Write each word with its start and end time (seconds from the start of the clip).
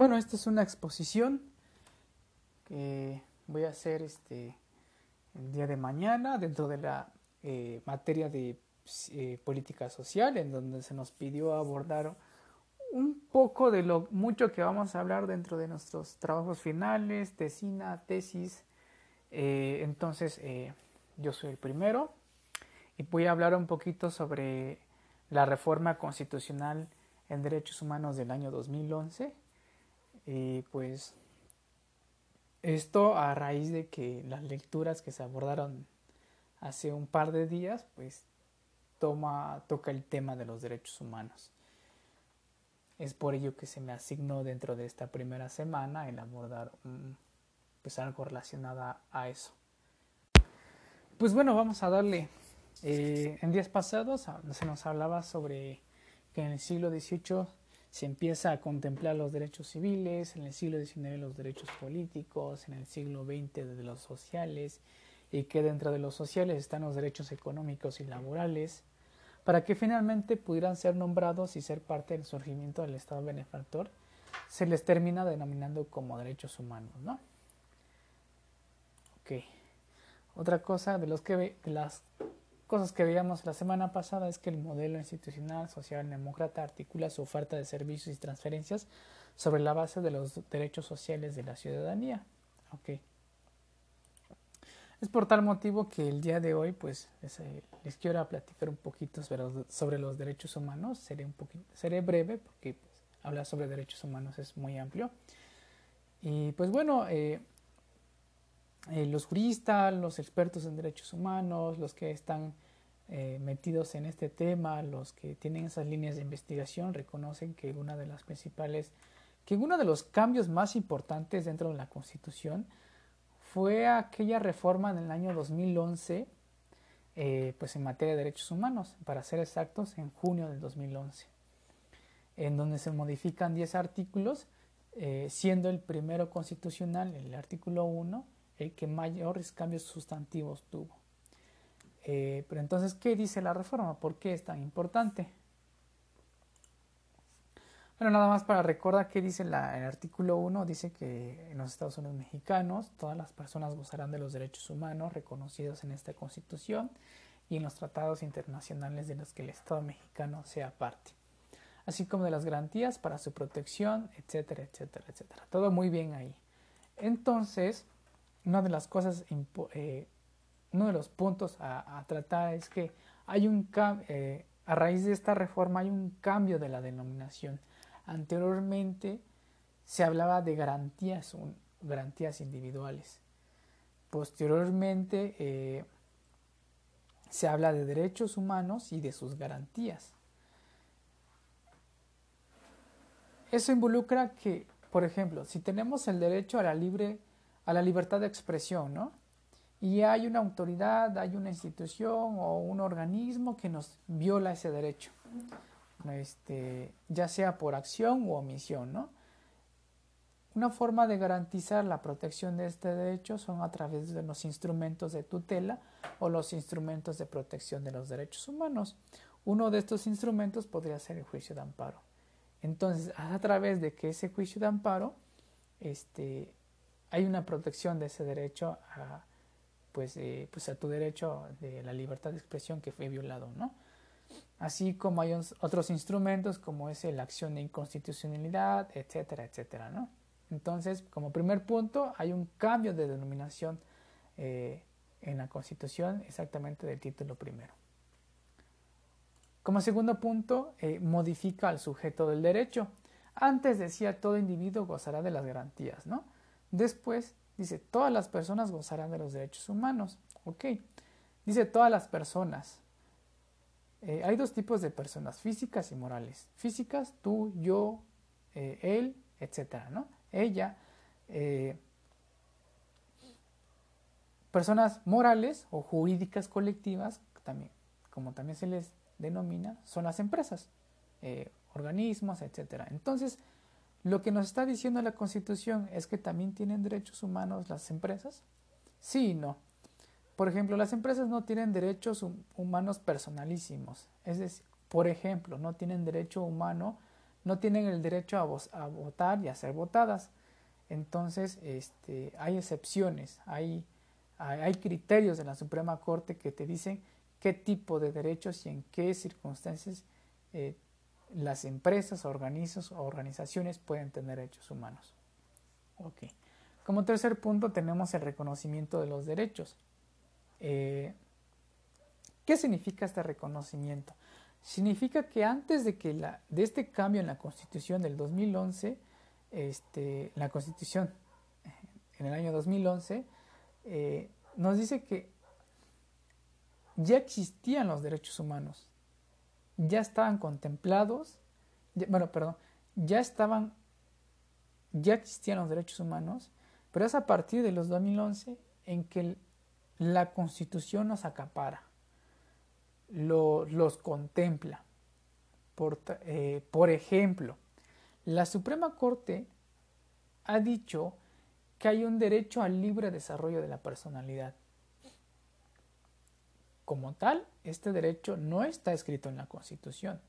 bueno, 0.00 0.16
esta 0.16 0.34
es 0.34 0.46
una 0.46 0.62
exposición 0.62 1.42
que 2.64 3.20
voy 3.46 3.64
a 3.64 3.68
hacer 3.68 4.00
este 4.00 4.56
el 5.34 5.52
día 5.52 5.66
de 5.66 5.76
mañana 5.76 6.38
dentro 6.38 6.68
de 6.68 6.78
la 6.78 7.12
eh, 7.42 7.82
materia 7.84 8.30
de 8.30 8.58
eh, 9.12 9.38
política 9.44 9.90
social, 9.90 10.38
en 10.38 10.52
donde 10.52 10.80
se 10.80 10.94
nos 10.94 11.10
pidió 11.10 11.52
abordar 11.52 12.16
un 12.92 13.20
poco 13.30 13.70
de 13.70 13.82
lo 13.82 14.08
mucho 14.10 14.52
que 14.52 14.62
vamos 14.62 14.94
a 14.94 15.00
hablar 15.00 15.26
dentro 15.26 15.58
de 15.58 15.68
nuestros 15.68 16.16
trabajos 16.16 16.62
finales, 16.62 17.36
tesina, 17.36 18.02
tesis. 18.06 18.64
Eh, 19.30 19.82
entonces, 19.84 20.40
yo 21.18 21.34
soy 21.34 21.50
el 21.50 21.58
primero 21.58 22.10
y 22.96 23.02
voy 23.02 23.26
a 23.26 23.32
hablar 23.32 23.54
un 23.54 23.66
poquito 23.66 24.10
sobre 24.10 24.78
la 25.28 25.44
reforma 25.44 25.98
constitucional 25.98 26.88
en 27.28 27.42
derechos 27.42 27.82
humanos 27.82 28.16
del 28.16 28.30
año 28.30 28.50
2011. 28.50 29.34
Y 30.32 30.62
pues 30.70 31.12
esto 32.62 33.16
a 33.16 33.34
raíz 33.34 33.72
de 33.72 33.88
que 33.88 34.22
las 34.28 34.44
lecturas 34.44 35.02
que 35.02 35.10
se 35.10 35.24
abordaron 35.24 35.88
hace 36.60 36.92
un 36.92 37.08
par 37.08 37.32
de 37.32 37.48
días, 37.48 37.84
pues 37.96 38.22
toma, 39.00 39.64
toca 39.66 39.90
el 39.90 40.04
tema 40.04 40.36
de 40.36 40.44
los 40.44 40.62
derechos 40.62 41.00
humanos. 41.00 41.50
Es 43.00 43.12
por 43.12 43.34
ello 43.34 43.56
que 43.56 43.66
se 43.66 43.80
me 43.80 43.90
asignó 43.90 44.44
dentro 44.44 44.76
de 44.76 44.86
esta 44.86 45.08
primera 45.08 45.48
semana 45.48 46.08
el 46.08 46.20
abordar 46.20 46.70
pues 47.82 47.98
algo 47.98 48.24
relacionado 48.24 48.94
a 49.10 49.28
eso. 49.28 49.50
Pues 51.18 51.34
bueno, 51.34 51.56
vamos 51.56 51.82
a 51.82 51.90
darle. 51.90 52.28
Eh, 52.84 53.36
en 53.42 53.50
días 53.50 53.68
pasados 53.68 54.28
se 54.52 54.64
nos 54.64 54.86
hablaba 54.86 55.24
sobre 55.24 55.80
que 56.32 56.42
en 56.42 56.52
el 56.52 56.60
siglo 56.60 56.88
XVIII 56.88 57.48
se 57.90 58.06
empieza 58.06 58.52
a 58.52 58.60
contemplar 58.60 59.16
los 59.16 59.32
derechos 59.32 59.68
civiles, 59.68 60.36
en 60.36 60.44
el 60.44 60.52
siglo 60.52 60.78
XIX 60.84 61.18
los 61.18 61.36
derechos 61.36 61.68
políticos, 61.80 62.68
en 62.68 62.74
el 62.74 62.86
siglo 62.86 63.24
XX 63.24 63.76
de 63.76 63.82
los 63.82 64.00
sociales, 64.00 64.80
y 65.32 65.44
que 65.44 65.62
dentro 65.62 65.92
de 65.92 65.98
los 65.98 66.14
sociales 66.14 66.58
están 66.58 66.82
los 66.82 66.94
derechos 66.94 67.32
económicos 67.32 68.00
y 68.00 68.04
laborales, 68.04 68.82
para 69.44 69.64
que 69.64 69.74
finalmente 69.74 70.36
pudieran 70.36 70.76
ser 70.76 70.94
nombrados 70.94 71.56
y 71.56 71.62
ser 71.62 71.80
parte 71.80 72.14
del 72.14 72.24
surgimiento 72.24 72.82
del 72.82 72.94
Estado 72.94 73.24
benefactor, 73.24 73.90
se 74.48 74.66
les 74.66 74.84
termina 74.84 75.24
denominando 75.24 75.86
como 75.86 76.18
derechos 76.18 76.58
humanos, 76.58 76.92
¿no? 77.02 77.18
Ok. 79.22 79.42
Otra 80.36 80.62
cosa 80.62 80.98
de, 80.98 81.06
los 81.06 81.20
que, 81.22 81.36
de 81.36 81.70
las 81.70 82.02
cosas 82.70 82.92
que 82.92 83.02
veíamos 83.02 83.44
la 83.44 83.52
semana 83.52 83.90
pasada 83.90 84.28
es 84.28 84.38
que 84.38 84.48
el 84.48 84.56
modelo 84.56 84.96
institucional 84.96 85.68
social 85.68 86.08
demócrata 86.08 86.62
articula 86.62 87.10
su 87.10 87.20
oferta 87.20 87.56
de 87.56 87.64
servicios 87.64 88.14
y 88.14 88.20
transferencias 88.20 88.86
sobre 89.34 89.60
la 89.60 89.72
base 89.72 90.00
de 90.00 90.12
los 90.12 90.38
derechos 90.50 90.86
sociales 90.86 91.34
de 91.34 91.42
la 91.42 91.56
ciudadanía. 91.56 92.22
Okay. 92.70 93.00
Es 95.00 95.08
por 95.08 95.26
tal 95.26 95.42
motivo 95.42 95.88
que 95.88 96.08
el 96.08 96.20
día 96.20 96.38
de 96.38 96.54
hoy 96.54 96.70
pues 96.70 97.08
les, 97.22 97.40
eh, 97.40 97.64
quiero 98.00 98.24
platicar 98.28 98.68
un 98.68 98.76
poquito 98.76 99.24
sobre 99.24 99.98
los, 99.98 100.16
derechos 100.16 100.54
humanos. 100.54 100.98
Seré, 100.98 101.24
un 101.24 101.32
poquito, 101.32 101.64
seré 101.74 102.00
breve 102.02 102.38
porque 102.38 102.74
pues, 102.74 102.92
hablar 103.24 103.46
sobre 103.46 103.66
derechos 103.66 104.04
humanos 104.04 104.38
es 104.38 104.56
muy 104.56 104.78
amplio. 104.78 105.10
Y 106.22 106.52
pues 106.52 106.70
bueno, 106.70 107.08
eh, 107.08 107.40
eh, 108.88 109.06
los 109.06 109.26
juristas, 109.26 109.92
los 109.92 110.18
expertos 110.18 110.64
en 110.64 110.76
derechos 110.76 111.12
humanos, 111.12 111.78
los 111.78 111.94
que 111.94 112.10
están 112.10 112.54
eh, 113.08 113.38
metidos 113.40 113.94
en 113.94 114.06
este 114.06 114.28
tema, 114.28 114.82
los 114.82 115.12
que 115.12 115.34
tienen 115.34 115.66
esas 115.66 115.86
líneas 115.86 116.16
de 116.16 116.22
investigación, 116.22 116.94
reconocen 116.94 117.54
que 117.54 117.72
una 117.72 117.96
de 117.96 118.06
las 118.06 118.22
principales, 118.22 118.90
que 119.44 119.56
uno 119.56 119.76
de 119.76 119.84
los 119.84 120.02
cambios 120.02 120.48
más 120.48 120.76
importantes 120.76 121.44
dentro 121.44 121.68
de 121.68 121.74
la 121.74 121.88
Constitución 121.88 122.66
fue 123.52 123.86
aquella 123.86 124.38
reforma 124.38 124.90
en 124.90 124.98
el 124.98 125.10
año 125.10 125.34
2011, 125.34 126.26
eh, 127.16 127.54
pues 127.58 127.76
en 127.76 127.82
materia 127.82 128.14
de 128.14 128.18
derechos 128.18 128.50
humanos, 128.50 128.96
para 129.04 129.22
ser 129.22 129.40
exactos, 129.40 129.98
en 129.98 130.10
junio 130.10 130.48
del 130.48 130.60
2011, 130.60 131.26
en 132.38 132.56
donde 132.56 132.78
se 132.78 132.92
modifican 132.92 133.54
10 133.54 133.74
artículos, 133.74 134.46
siendo 135.28 135.70
el 135.70 135.78
primero 135.78 136.30
constitucional, 136.30 137.14
el 137.14 137.34
artículo 137.34 137.84
1, 137.84 138.24
el 138.60 138.72
que 138.72 138.86
mayores 138.86 139.52
cambios 139.52 139.82
sustantivos 139.82 140.64
tuvo. 140.70 140.96
Eh, 142.04 142.44
pero 142.48 142.60
entonces, 142.60 142.94
¿qué 142.94 143.16
dice 143.16 143.42
la 143.42 143.52
reforma? 143.52 143.98
¿Por 143.98 144.16
qué 144.16 144.32
es 144.32 144.44
tan 144.44 144.62
importante? 144.62 145.28
Bueno, 148.00 148.12
nada 148.12 148.28
más 148.28 148.44
para 148.44 148.62
recordar 148.62 149.10
qué 149.10 149.20
dice 149.20 149.42
el 149.42 149.52
artículo 149.52 150.38
1, 150.38 150.64
dice 150.64 150.90
que 150.90 151.50
en 151.50 151.58
los 151.58 151.72
Estados 151.72 151.98
Unidos 151.98 152.16
mexicanos 152.16 152.90
todas 152.96 153.14
las 153.14 153.30
personas 153.34 153.74
gozarán 153.74 154.10
de 154.10 154.18
los 154.18 154.32
derechos 154.32 154.70
humanos 154.70 155.12
reconocidos 155.12 155.84
en 155.84 155.92
esta 155.92 156.14
Constitución 156.14 156.90
y 157.50 157.58
en 157.58 157.62
los 157.62 157.74
tratados 157.74 158.22
internacionales 158.22 159.06
de 159.06 159.16
los 159.16 159.34
que 159.34 159.42
el 159.42 159.50
Estado 159.50 159.82
mexicano 159.82 160.42
sea 160.44 160.70
parte, 160.70 161.10
así 161.84 162.06
como 162.06 162.24
de 162.24 162.30
las 162.30 162.46
garantías 162.46 162.98
para 162.98 163.18
su 163.18 163.32
protección, 163.32 164.08
etcétera, 164.16 164.62
etcétera, 164.62 165.04
etcétera. 165.06 165.46
Todo 165.50 165.70
muy 165.70 165.90
bien 165.90 166.14
ahí. 166.14 166.34
Entonces, 166.96 167.84
una 168.44 168.62
de 168.62 168.68
las 168.68 168.88
cosas, 168.88 169.24
eh, 169.74 170.06
uno 170.72 170.86
de 170.86 170.92
los 170.92 171.08
puntos 171.08 171.56
a, 171.60 172.04
tratar 172.06 172.54
es 172.54 172.68
que 172.68 172.92
hay 173.26 173.46
un 173.46 173.68
eh, 174.08 174.44
a 174.66 174.74
raíz 174.74 175.04
de 175.04 175.12
esta 175.12 175.34
reforma 175.34 175.80
hay 175.80 175.90
un 175.90 176.10
cambio 176.20 176.58
de 176.58 176.68
la 176.68 176.80
denominación. 176.80 177.60
Anteriormente 178.06 179.20
se 179.84 180.04
hablaba 180.04 180.42
de 180.42 180.54
garantías, 180.54 181.36
garantías 181.82 182.40
individuales. 182.40 183.20
Posteriormente 184.10 185.34
eh, 185.38 185.84
se 187.30 187.48
habla 187.48 187.72
de 187.72 187.84
derechos 187.84 188.36
humanos 188.36 188.92
y 188.92 189.00
de 189.00 189.12
sus 189.12 189.36
garantías. 189.36 190.12
Eso 193.50 193.72
involucra 193.72 194.30
que, 194.30 194.66
por 194.92 195.02
ejemplo, 195.02 195.44
si 195.44 195.58
tenemos 195.58 196.06
el 196.06 196.20
derecho 196.20 196.58
a 196.58 196.62
la 196.62 196.74
libre 196.74 197.18
a 197.66 197.72
la 197.72 197.82
libertad 197.82 198.20
de 198.20 198.26
expresión, 198.26 198.94
¿no? 198.94 199.12
Y 199.80 200.02
hay 200.02 200.26
una 200.26 200.40
autoridad, 200.40 201.16
hay 201.16 201.36
una 201.36 201.48
institución 201.48 202.36
o 202.38 202.58
un 202.58 202.80
organismo 202.80 203.56
que 203.56 203.68
nos 203.68 203.98
viola 204.06 204.52
ese 204.52 204.70
derecho, 204.70 205.10
este, 206.12 206.92
ya 207.08 207.28
sea 207.28 207.56
por 207.56 207.74
acción 207.74 208.22
u 208.28 208.34
omisión, 208.34 208.92
¿no? 208.92 209.08
Una 210.54 210.70
forma 210.70 211.06
de 211.06 211.16
garantizar 211.16 211.84
la 211.84 212.02
protección 212.02 212.56
de 212.56 212.66
este 212.66 212.88
derecho 212.88 213.38
son 213.38 213.62
a 213.62 213.70
través 213.70 214.10
de 214.10 214.22
los 214.22 214.44
instrumentos 214.44 215.12
de 215.12 215.22
tutela 215.22 215.78
o 216.18 216.28
los 216.28 216.52
instrumentos 216.52 217.18
de 217.18 217.26
protección 217.26 217.84
de 217.84 217.92
los 217.92 218.08
derechos 218.08 218.48
humanos. 218.48 218.96
Uno 219.44 219.70
de 219.70 219.78
estos 219.78 220.08
instrumentos 220.08 220.66
podría 220.66 220.98
ser 220.98 221.18
el 221.18 221.24
juicio 221.24 221.54
de 221.54 221.60
amparo. 221.60 222.02
Entonces, 222.62 223.12
a 223.16 223.38
través 223.38 223.80
de 223.80 223.94
que 223.94 224.10
ese 224.10 224.28
juicio 224.28 224.60
de 224.60 224.66
amparo 224.66 225.14
este, 225.78 226.52
hay 227.10 227.24
una 227.24 227.44
protección 227.44 227.98
de 227.98 228.06
ese 228.06 228.24
derecho 228.24 228.78
a, 228.94 229.24
pues, 229.92 230.16
eh, 230.16 230.48
pues 230.50 230.68
a 230.68 230.74
tu 230.74 230.88
derecho 230.88 231.48
de 231.60 231.82
la 231.82 231.92
libertad 231.92 232.30
de 232.30 232.38
expresión 232.38 232.80
que 232.80 232.92
fue 232.92 233.08
violado, 233.08 233.50
¿no? 233.56 233.74
Así 234.58 234.94
como 234.94 235.22
hay 235.22 235.32
otros 235.60 235.90
instrumentos 235.90 236.58
como 236.58 236.90
es 236.90 237.04
la 237.04 237.22
acción 237.22 237.54
de 237.54 237.62
inconstitucionalidad, 237.62 238.88
etcétera, 238.94 239.44
etcétera, 239.44 239.90
¿no? 239.90 240.08
Entonces, 240.50 241.02
como 241.10 241.32
primer 241.32 241.64
punto, 241.64 242.12
hay 242.18 242.32
un 242.32 242.48
cambio 242.58 242.92
de 242.92 243.06
denominación 243.06 243.80
eh, 244.36 244.82
en 245.22 245.38
la 245.38 245.48
Constitución 245.48 246.22
exactamente 246.26 246.86
del 246.86 247.00
título 247.00 247.36
primero. 247.36 247.72
Como 249.62 249.80
segundo 249.80 250.20
punto, 250.20 250.74
eh, 250.78 250.98
modifica 251.00 251.68
al 251.68 251.78
sujeto 251.78 252.28
del 252.28 252.42
derecho. 252.42 252.88
Antes 253.34 253.78
decía 253.78 254.20
todo 254.20 254.38
individuo 254.38 254.86
gozará 254.86 255.22
de 255.22 255.30
las 255.30 255.44
garantías, 255.44 256.06
¿no? 256.06 256.24
Después 256.70 257.34
dice, 257.56 257.78
todas 257.78 258.12
las 258.12 258.28
personas 258.28 258.70
gozarán 258.70 259.10
de 259.10 259.18
los 259.18 259.32
derechos 259.32 259.68
humanos. 259.68 260.18
Ok. 260.44 260.64
Dice 261.44 261.64
todas 261.64 261.90
las 261.90 262.08
personas. 262.08 262.80
Eh, 264.02 264.22
hay 264.24 264.36
dos 264.36 264.52
tipos 264.52 264.80
de 264.80 264.90
personas, 264.90 265.40
físicas 265.40 265.92
y 265.92 265.96
morales. 265.96 266.48
Físicas, 266.56 267.14
tú, 267.22 267.52
yo, 267.60 268.00
eh, 268.54 268.78
él, 268.82 269.16
etcétera, 269.40 269.90
¿no? 269.90 270.06
Ella. 270.32 270.76
Eh, 271.28 271.76
personas 274.50 275.00
morales 275.04 275.66
o 275.70 275.82
jurídicas 275.82 276.48
colectivas, 276.48 277.20
también, 277.44 277.70
como 278.10 278.32
también 278.32 278.56
se 278.56 278.66
les 278.66 278.92
denomina, 279.18 279.76
son 279.84 280.04
las 280.04 280.18
empresas, 280.18 280.68
organismos, 281.74 282.42
etcétera. 282.42 282.88
Entonces, 282.90 283.38
lo 284.02 284.22
que 284.22 284.32
nos 284.32 284.46
está 284.46 284.66
diciendo 284.66 285.02
la 285.02 285.12
Constitución 285.12 285.88
es 285.92 286.06
que 286.06 286.18
también 286.18 286.54
tienen 286.54 286.82
derechos 286.82 287.22
humanos 287.22 287.68
las 287.68 287.90
empresas. 287.90 288.42
Sí 289.00 289.30
y 289.30 289.34
no. 289.34 289.56
Por 290.36 290.48
ejemplo, 290.48 290.76
las 290.76 290.92
empresas 290.92 291.28
no 291.28 291.44
tienen 291.44 291.72
derechos 291.72 292.24
humanos 292.56 292.98
personalísimos. 292.98 294.08
Es 294.24 294.38
decir, 294.38 294.64
por 294.88 295.06
ejemplo, 295.06 295.58
no 295.58 295.74
tienen 295.74 296.04
derecho 296.04 296.42
humano 296.42 296.98
no 297.44 297.58
tienen 297.58 297.86
el 297.86 298.02
derecho 298.02 298.38
a, 298.38 298.86
votar 298.86 299.42
y 299.44 299.48
a 299.48 299.54
ser 299.54 299.72
votadas. 299.72 300.30
Entonces, 300.88 301.58
este, 301.62 302.32
hay 302.38 302.56
excepciones, 302.56 303.40
hay, 303.46 303.84
hay 304.38 304.74
criterios 304.74 305.38
de 305.38 305.44
la 305.44 305.54
Suprema 305.54 305.98
Corte 305.98 306.36
que 306.36 306.52
te 306.52 306.66
dicen 306.66 307.02
qué 307.38 307.52
tipo 307.52 308.00
de 308.00 308.12
derechos 308.12 308.66
y 308.66 308.70
en 308.70 308.84
qué 308.90 309.14
circunstancias 309.14 310.04
eh, 310.52 310.74
las 311.34 311.64
empresas, 311.64 312.24
organismos 312.24 312.92
o 312.92 313.02
organizaciones 313.02 313.78
pueden 313.78 314.10
tener 314.10 314.38
derechos 314.38 314.70
humanos. 314.70 315.14
Okay. 315.98 316.30
Como 316.84 317.04
tercer 317.04 317.40
punto 317.40 317.72
tenemos 317.72 318.14
el 318.14 318.22
reconocimiento 318.22 319.00
de 319.00 319.06
los 319.06 319.26
derechos. 319.26 319.76
Eh, 320.60 321.14
¿Qué 322.44 322.56
significa 322.56 323.06
este 323.06 323.22
reconocimiento? 323.22 324.14
Significa 324.62 325.24
que 325.24 325.44
antes 325.44 325.84
de, 325.84 325.96
que 325.96 326.12
la, 326.14 326.40
de 326.48 326.62
este 326.62 326.90
cambio 326.90 327.20
en 327.20 327.26
la 327.26 327.38
Constitución 327.38 328.02
del 328.02 328.16
2011, 328.16 328.98
este, 329.52 330.32
la 330.34 330.48
Constitución 330.48 331.12
en 332.18 332.26
el 332.26 332.34
año 332.34 332.52
2011, 332.52 333.24
eh, 333.84 334.30
nos 334.56 334.78
dice 334.78 335.04
que 335.04 335.30
ya 336.96 337.16
existían 337.16 337.88
los 337.88 338.02
derechos 338.02 338.38
humanos, 338.40 338.86
ya 339.88 340.00
estaban 340.00 340.38
contemplados, 340.38 341.38
bueno, 342.08 342.30
perdón, 342.32 342.56
ya 342.96 343.20
estaban, 343.20 343.72
ya 344.92 345.14
existían 345.14 345.58
los 345.58 345.68
derechos 345.68 346.00
humanos, 346.00 346.50
pero 346.90 347.06
es 347.06 347.14
a 347.14 347.26
partir 347.26 347.62
de 347.62 347.72
los 347.72 347.88
2011 347.88 348.58
en 348.86 349.04
que 349.04 349.36
la 349.98 350.32
Constitución 350.32 351.08
nos 351.08 351.24
acapara 351.24 351.82
los 353.10 353.98
contempla. 353.98 354.84
Por, 355.74 356.00
eh, 356.22 356.62
por 356.70 356.90
ejemplo, 356.90 357.56
la 358.24 358.46
Suprema 358.46 358.94
Corte 358.94 359.46
ha 360.44 360.60
dicho 360.60 361.14
que 361.78 361.88
hay 361.88 362.04
un 362.04 362.18
derecho 362.18 362.62
al 362.62 362.80
libre 362.80 363.10
desarrollo 363.10 363.62
de 363.62 363.68
la 363.68 363.78
personalidad. 363.78 364.54
Como 366.90 367.12
tal, 367.12 367.46
este 367.62 367.92
derecho 367.92 368.36
no 368.36 368.64
está 368.64 368.92
escrito 368.92 369.28
en 369.28 369.36
la 369.36 369.46
Constitución. 369.46 370.20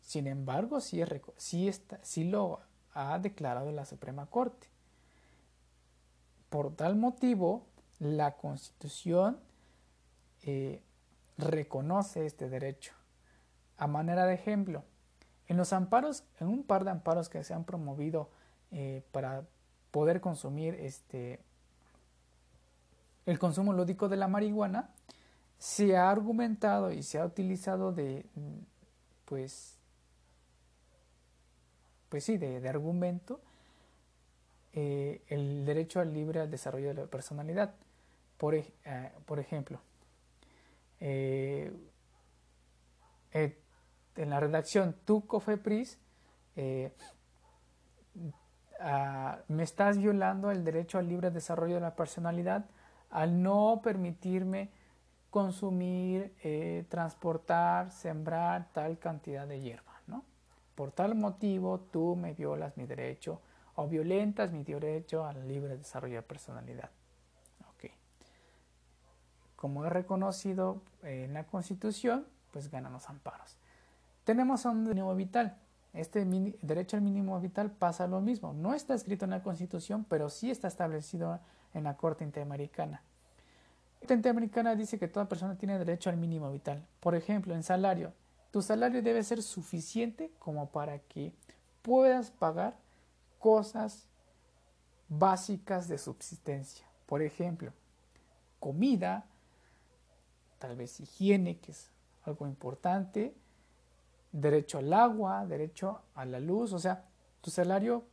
Sin 0.00 0.28
embargo, 0.28 0.80
sí, 0.80 1.02
está, 1.66 1.98
lo 2.18 2.60
ha 2.94 3.18
declarado 3.18 3.72
la 3.72 3.84
Suprema 3.84 4.26
Corte. 4.26 4.68
Por 6.48 6.76
tal 6.76 6.94
motivo, 6.94 7.66
la 7.98 8.36
Constitución 8.36 9.40
eh, 10.44 10.80
reconoce 11.38 12.24
este 12.24 12.48
derecho. 12.48 12.92
A 13.78 13.88
manera 13.88 14.26
de 14.26 14.34
ejemplo, 14.34 14.84
en 15.48 15.56
los 15.56 15.72
amparos, 15.72 16.22
en 16.38 16.46
un 16.46 16.62
par 16.62 16.84
de 16.84 16.92
amparos 16.92 17.28
que 17.28 17.42
se 17.42 17.52
han 17.52 17.64
promovido 17.64 18.30
eh, 18.70 19.02
para 19.10 19.42
poder 19.90 20.20
consumir 20.20 20.74
este, 20.74 21.40
el 23.26 23.40
consumo 23.40 23.72
lúdico 23.72 24.08
de 24.08 24.18
la 24.18 24.28
marihuana, 24.28 24.94
se 25.58 25.96
ha 25.96 26.10
argumentado 26.10 26.92
y 26.92 27.02
se 27.02 27.18
ha 27.18 27.24
utilizado 27.26 27.92
de, 27.92 28.24
pues, 29.24 29.76
pues 32.08 32.24
sí, 32.24 32.38
de, 32.38 32.66
argumento 32.68 33.40
eh, 34.72 35.22
el 35.28 35.64
derecho 35.64 36.00
al 36.00 36.12
libre 36.12 36.46
desarrollo 36.46 36.88
de 36.88 36.94
la 36.94 37.06
personalidad. 37.06 37.74
Por, 38.36 38.54
eh, 38.54 38.66
por 39.26 39.40
ejemplo, 39.40 39.80
eh, 41.00 41.72
en 43.32 44.30
la 44.30 44.40
redacción 44.40 44.96
tu 45.04 45.26
Cofepris 45.26 45.98
eh, 46.56 46.92
ah, 48.80 49.38
me 49.48 49.62
estás 49.62 49.98
violando 49.98 50.50
el 50.50 50.64
derecho 50.64 50.98
al 50.98 51.08
libre 51.08 51.30
desarrollo 51.30 51.76
de 51.76 51.80
la 51.80 51.94
personalidad 51.94 52.66
al 53.10 53.42
no 53.42 53.80
permitirme 53.82 54.70
consumir, 55.30 56.34
transportar, 56.88 57.90
sembrar 57.90 58.68
tal 58.72 58.98
cantidad 58.98 59.46
de 59.46 59.60
hierba, 59.60 60.00
¿no? 60.06 60.24
Por 60.74 60.92
tal 60.92 61.14
motivo 61.14 61.80
tú 61.92 62.16
me 62.16 62.34
violas 62.34 62.76
mi 62.76 62.86
derecho 62.86 63.40
o 63.74 63.86
violentas 63.86 64.52
mi 64.52 64.64
derecho 64.64 65.24
al 65.24 65.46
libre 65.46 65.76
desarrollo 65.76 66.16
de 66.16 66.22
personalidad 66.22 66.90
como 69.58 69.84
es 69.84 69.90
reconocido 69.90 70.82
en 71.02 71.34
la 71.34 71.42
Constitución, 71.42 72.24
pues 72.52 72.70
ganan 72.70 72.92
los 72.92 73.10
amparos. 73.10 73.58
Tenemos 74.22 74.64
un 74.64 74.84
mínimo 74.84 75.12
vital. 75.16 75.58
Este 75.92 76.24
derecho 76.62 76.96
al 76.96 77.02
mínimo 77.02 77.40
vital 77.40 77.72
pasa 77.72 78.06
lo 78.06 78.20
mismo. 78.20 78.52
No 78.52 78.72
está 78.72 78.94
escrito 78.94 79.24
en 79.24 79.32
la 79.32 79.42
Constitución, 79.42 80.06
pero 80.08 80.28
sí 80.28 80.52
está 80.52 80.68
establecido 80.68 81.40
en 81.74 81.82
la 81.82 81.96
Corte 81.96 82.22
Interamericana. 82.22 83.02
La 84.08 84.12
Corte 84.12 84.20
Interamericana 84.20 84.74
dice 84.74 84.98
que 84.98 85.06
toda 85.06 85.28
persona 85.28 85.58
tiene 85.58 85.78
derecho 85.78 86.08
al 86.08 86.16
mínimo 86.16 86.50
vital. 86.50 86.82
Por 86.98 87.14
ejemplo, 87.14 87.54
en 87.54 87.62
salario, 87.62 88.14
tu 88.50 88.62
salario 88.62 89.02
debe 89.02 89.22
ser 89.22 89.42
suficiente 89.42 90.32
como 90.38 90.70
para 90.70 90.98
que 90.98 91.34
puedas 91.82 92.30
pagar 92.30 92.78
cosas 93.38 94.06
básicas 95.10 95.88
de 95.88 95.98
subsistencia. 95.98 96.86
Por 97.04 97.20
ejemplo, 97.20 97.74
comida, 98.58 99.26
tal 100.58 100.74
vez 100.74 101.00
higiene, 101.00 101.58
que 101.58 101.72
es 101.72 101.90
algo 102.24 102.46
importante, 102.46 103.34
derecho 104.32 104.78
al 104.78 104.90
agua, 104.94 105.44
derecho 105.44 106.00
a 106.14 106.24
la 106.24 106.40
luz, 106.40 106.72
o 106.72 106.78
sea, 106.78 107.04
tu 107.42 107.50
salario 107.50 108.06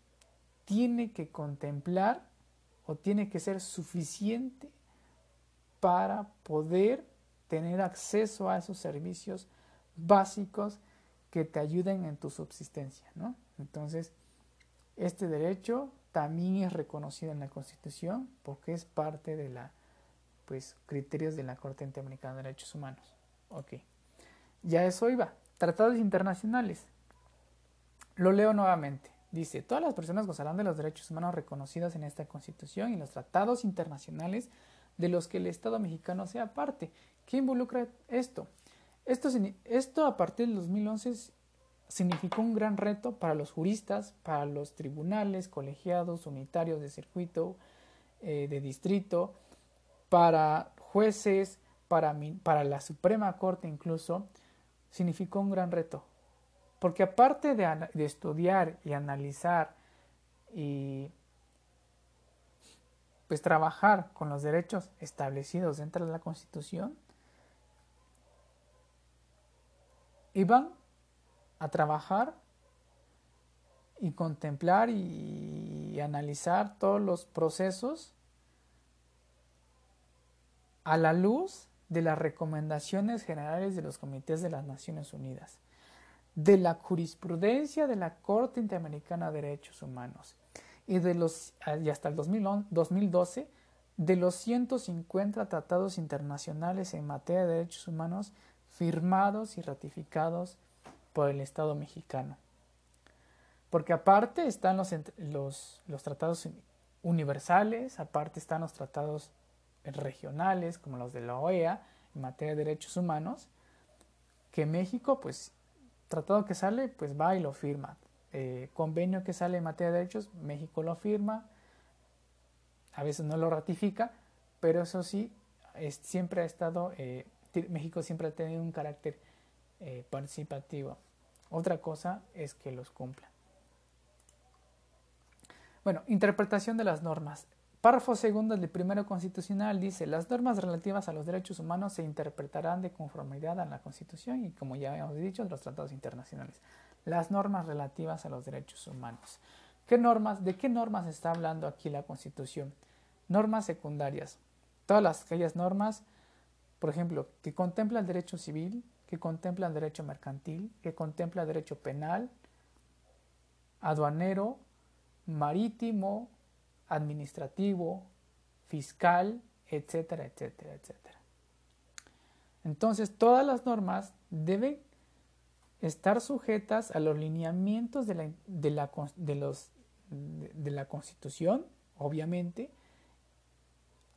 tiene 0.66 1.14
que 1.14 1.30
contemplar 1.30 2.28
o 2.86 2.96
tiene 2.96 3.30
que 3.30 3.40
ser 3.40 3.62
suficiente 3.62 4.75
para 5.86 6.24
poder 6.42 7.06
tener 7.48 7.80
acceso 7.80 8.50
a 8.50 8.58
esos 8.58 8.80
servicios 8.80 9.48
básicos 9.96 10.80
que 11.30 11.46
te 11.46 11.60
ayuden 11.60 12.06
en 12.06 12.18
tu 12.18 12.32
subsistencia, 12.32 13.06
¿no? 13.14 13.36
Entonces, 13.60 14.12
este 14.98 15.28
derecho 15.28 15.92
también 16.12 16.64
es 16.64 16.74
reconocido 16.74 17.34
en 17.34 17.40
la 17.40 17.50
Constitución 17.50 18.28
porque 18.42 18.74
es 18.74 18.84
parte 18.84 19.36
de 19.36 19.48
la 19.50 19.70
pues 20.46 20.76
criterios 20.88 21.36
de 21.36 21.44
la 21.44 21.56
Corte 21.56 21.84
Interamericana 21.84 22.38
de 22.38 22.42
Derechos 22.42 22.74
Humanos. 22.74 23.14
Ok. 23.50 23.74
Ya 24.64 24.86
eso 24.86 25.08
iba. 25.12 25.34
Tratados 25.60 25.98
internacionales. 25.98 26.84
Lo 28.16 28.32
leo 28.32 28.54
nuevamente. 28.54 29.12
Dice, 29.32 29.62
todas 29.62 29.84
las 29.84 29.94
personas 29.94 30.26
gozarán 30.26 30.58
de 30.58 30.64
los 30.64 30.78
derechos 30.78 31.12
humanos 31.12 31.36
reconocidos 31.36 31.94
en 31.94 32.06
esta 32.06 32.26
Constitución 32.26 32.92
y 32.92 32.98
los 32.98 33.12
tratados 33.12 33.64
internacionales 33.64 34.50
de 34.98 35.10
los 35.10 35.28
que 35.28 35.38
el 35.38 35.48
Estado 35.48 35.80
mexicano 35.80 36.28
sea 36.28 36.54
parte. 36.54 36.92
¿Qué 37.26 37.38
involucra 37.38 37.88
esto? 38.08 38.48
Esto, 39.06 39.30
esto 39.66 40.06
a 40.06 40.18
partir 40.18 40.48
del 40.48 40.56
2011 40.56 41.32
significó 41.88 42.42
un 42.42 42.54
gran 42.54 42.78
reto 42.78 43.14
para 43.14 43.36
los 43.36 43.52
juristas, 43.52 44.14
para 44.24 44.46
los 44.46 44.76
tribunales, 44.76 45.48
colegiados, 45.48 46.26
unitarios 46.26 46.82
de 46.82 46.90
circuito, 46.90 47.56
eh, 48.22 48.48
de 48.50 48.62
distrito, 48.62 49.34
para 50.10 50.72
jueces, 50.80 51.60
para, 51.88 52.16
para 52.42 52.64
la 52.64 52.82
Suprema 52.82 53.38
Corte 53.38 53.68
incluso, 53.68 54.28
significó 54.90 55.40
un 55.40 55.52
gran 55.52 55.72
reto. 55.72 56.04
Porque 56.80 57.04
aparte 57.04 57.56
de, 57.56 57.90
de 57.94 58.06
estudiar 58.06 58.78
y 58.84 58.94
analizar 58.94 59.76
y 60.54 61.12
pues 63.28 63.42
trabajar 63.42 64.10
con 64.14 64.30
los 64.30 64.44
derechos 64.44 64.90
establecidos 65.00 65.78
dentro 65.78 66.06
de 66.06 66.12
la 66.12 66.20
Constitución, 66.20 66.96
iban 70.34 70.70
a 71.60 71.70
trabajar 71.70 72.36
y 74.00 74.12
contemplar 74.12 74.90
y 74.90 76.00
analizar 76.02 76.78
todos 76.78 77.02
los 77.02 77.26
procesos 77.26 78.14
a 80.84 80.98
la 80.98 81.14
luz 81.14 81.68
de 81.90 82.02
las 82.02 82.18
recomendaciones 82.18 83.24
generales 83.24 83.76
de 83.76 83.82
los 83.82 83.98
comités 83.98 84.42
de 84.42 84.50
las 84.50 84.66
Naciones 84.66 85.14
Unidas, 85.14 85.58
de 86.36 86.58
la 86.58 86.76
jurisprudencia 86.76 87.88
de 87.88 87.96
la 87.96 88.16
Corte 88.16 88.60
Interamericana 88.60 89.32
de 89.32 89.42
Derechos 89.42 89.82
Humanos 89.82 90.36
y, 90.88 91.00
de 91.00 91.14
los, 91.14 91.54
y 91.82 91.90
hasta 91.90 92.10
el 92.10 92.16
2012 92.16 93.48
de 93.98 94.16
los 94.16 94.36
150 94.36 95.48
tratados 95.48 95.98
internacionales 95.98 96.94
en 96.94 97.08
materia 97.08 97.46
de 97.46 97.54
derechos 97.56 97.88
humanos 97.88 98.34
firmados 98.72 99.58
y 99.58 99.62
ratificados 99.62 100.58
por 101.14 101.30
el 101.30 101.40
Estado 101.40 101.76
mexicano. 101.76 102.38
Porque 103.70 103.94
aparte 103.94 104.48
están 104.48 104.78
los, 104.78 104.94
los, 105.18 105.82
los 105.88 106.04
tratados 106.04 106.48
universales, 107.04 108.00
aparte 108.00 108.40
están 108.40 108.62
los 108.62 108.74
tratados 108.74 109.32
regionales 109.84 110.78
como 110.78 110.98
los 110.98 111.14
de 111.14 111.22
la 111.22 111.38
OEA 111.38 111.82
en 112.16 112.22
materia 112.22 112.56
de 112.56 112.64
derechos 112.64 112.98
humanos, 112.98 113.48
que 114.52 114.66
México 114.66 115.20
pues 115.20 115.52
tratado 116.08 116.46
que 116.46 116.56
sale, 116.56 116.88
pues 116.88 117.20
va 117.20 117.36
y 117.36 117.40
lo 117.40 117.54
firma. 117.54 117.98
Eh, 118.38 118.68
convenio 118.74 119.24
que 119.24 119.32
sale 119.32 119.60
en 119.60 119.64
materia 119.64 119.94
de 119.94 120.00
derechos, 120.00 120.28
México 120.42 120.84
lo 120.84 120.98
firma, 120.98 121.46
a 122.94 123.02
veces 123.02 123.26
no 123.26 123.38
lo 123.38 123.50
ratifica, 123.50 124.12
pero 124.60 124.82
eso 124.82 125.04
sí, 125.04 125.32
siempre 126.02 126.42
ha 126.42 126.44
estado, 126.44 126.92
eh, 126.98 127.26
México 127.70 128.04
siempre 128.04 128.28
ha 128.28 128.32
tenido 128.32 128.62
un 128.62 128.74
carácter 128.74 129.18
eh, 129.80 130.04
participativo. 130.10 130.98
Otra 131.50 131.78
cosa 131.78 132.24
es 132.34 132.54
que 132.54 132.74
los 132.74 132.90
cumpla. 132.90 133.30
Bueno, 135.86 136.02
interpretación 136.08 136.76
de 136.76 136.84
las 136.84 137.04
normas. 137.04 137.48
Párrafo 137.80 138.18
segundo 138.18 138.58
del 138.58 138.70
primero 138.70 139.06
constitucional 139.06 139.80
dice, 139.80 140.08
las 140.08 140.30
normas 140.30 140.58
relativas 140.58 141.08
a 141.08 141.14
los 141.14 141.26
derechos 141.26 141.60
humanos 141.60 141.94
se 141.94 142.04
interpretarán 142.04 142.82
de 142.82 142.90
conformidad 142.90 143.62
a 143.62 143.66
la 143.66 143.80
Constitución 143.80 144.44
y, 144.44 144.52
como 144.52 144.76
ya 144.76 144.98
hemos 144.98 145.16
dicho, 145.16 145.46
los 145.46 145.62
tratados 145.62 145.94
internacionales. 145.94 146.60
Las 147.06 147.32
normas 147.32 147.66
relativas 147.66 148.26
a 148.26 148.30
los 148.30 148.46
derechos 148.46 148.86
humanos. 148.88 149.40
¿Qué 149.88 149.98
normas, 149.98 150.44
¿De 150.44 150.58
qué 150.58 150.68
normas 150.68 151.08
está 151.08 151.32
hablando 151.32 151.68
aquí 151.68 151.90
la 151.90 152.04
Constitución? 152.04 152.74
Normas 153.28 153.66
secundarias. 153.66 154.38
Todas 154.86 155.04
las, 155.04 155.24
aquellas 155.24 155.56
normas, 155.56 156.04
por 156.80 156.90
ejemplo, 156.90 157.28
que 157.42 157.54
contemplan 157.54 158.04
el 158.04 158.08
derecho 158.08 158.38
civil, 158.38 158.84
que 159.08 159.20
contemplan 159.20 159.70
el 159.70 159.76
derecho 159.76 160.04
mercantil, 160.04 160.72
que 160.82 160.96
contemplan 160.96 161.44
el 161.44 161.48
derecho 161.48 161.78
penal, 161.78 162.30
aduanero, 163.82 164.58
marítimo, 165.28 166.30
administrativo, 166.88 168.04
fiscal, 168.68 169.42
etcétera, 169.68 170.26
etcétera, 170.26 170.74
etcétera. 170.74 171.16
Entonces, 172.64 173.16
todas 173.16 173.46
las 173.46 173.66
normas 173.66 174.14
deben 174.32 174.80
estar 175.82 176.22
sujetas 176.22 176.92
a 176.92 177.00
los 177.00 177.18
lineamientos 177.18 178.08
de 178.08 178.16
la, 178.16 178.30
de 178.48 178.72
la, 178.72 178.90
de 180.10 180.72
la 180.72 180.88
Constitución, 180.88 181.66
obviamente, 181.98 182.72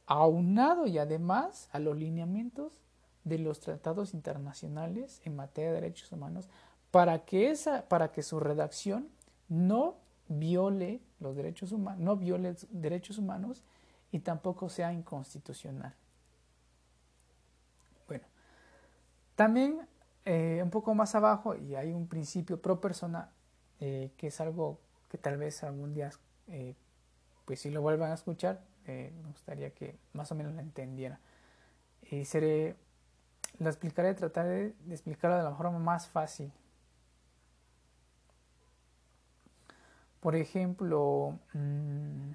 aunado 0.07 0.87
y 0.87 0.99
además 0.99 1.69
a 1.73 1.79
los 1.79 1.97
lineamientos 1.97 2.81
de 3.25 3.39
los 3.39 3.61
tratados 3.61 4.15
internacionales 4.15 5.21
en 5.25 5.37
materia 5.37 5.71
de 5.71 5.81
derechos 5.81 6.11
humanos 6.13 6.49
para 6.91 7.25
que, 7.25 7.51
esa, 7.51 7.87
para 7.89 8.11
que 8.11 8.23
su 8.23 8.41
redacción 8.41 9.09
no 9.49 9.97
viole 10.29 11.01
los 11.21 11.37
derechos 11.37 11.73
humanos, 11.73 12.01
no 12.01 12.17
viole 12.17 12.57
derechos 12.71 13.19
humanos 13.19 13.63
y 14.11 14.21
tampoco 14.21 14.69
sea 14.69 14.93
inconstitucional. 14.93 15.95
Bueno, 18.07 18.25
también 19.37 19.87
eh, 20.31 20.61
un 20.63 20.71
poco 20.71 20.95
más 20.95 21.15
abajo 21.15 21.55
y 21.57 21.75
hay 21.75 21.93
un 21.93 22.07
principio 22.07 22.61
pro 22.61 22.81
persona 22.81 23.31
eh, 23.81 24.13
que 24.19 24.27
es 24.27 24.41
algo 24.41 24.79
que 25.09 25.17
tal 25.17 25.39
vez 25.39 25.63
algún 25.65 25.95
día, 25.95 26.11
eh, 26.49 26.75
pues 27.47 27.61
si 27.61 27.71
lo 27.71 27.81
vuelvan 27.81 28.11
a 28.11 28.15
escuchar, 28.15 28.61
me 28.87 29.11
gustaría 29.33 29.71
que 29.75 29.99
más 30.15 30.33
o 30.33 30.35
menos 30.35 30.55
lo 30.55 30.61
entendiera. 30.61 31.21
Y 32.11 32.25
seré, 32.25 32.77
lo 33.59 33.69
explicaré, 33.69 34.15
trataré 34.15 34.75
de 34.85 34.95
explicarlo 34.95 35.37
de 35.37 35.43
la 35.43 35.55
forma 35.55 35.79
más 35.79 36.09
fácil 36.09 36.53
Por 40.21 40.35
ejemplo, 40.35 41.39
mmm, 41.55 42.33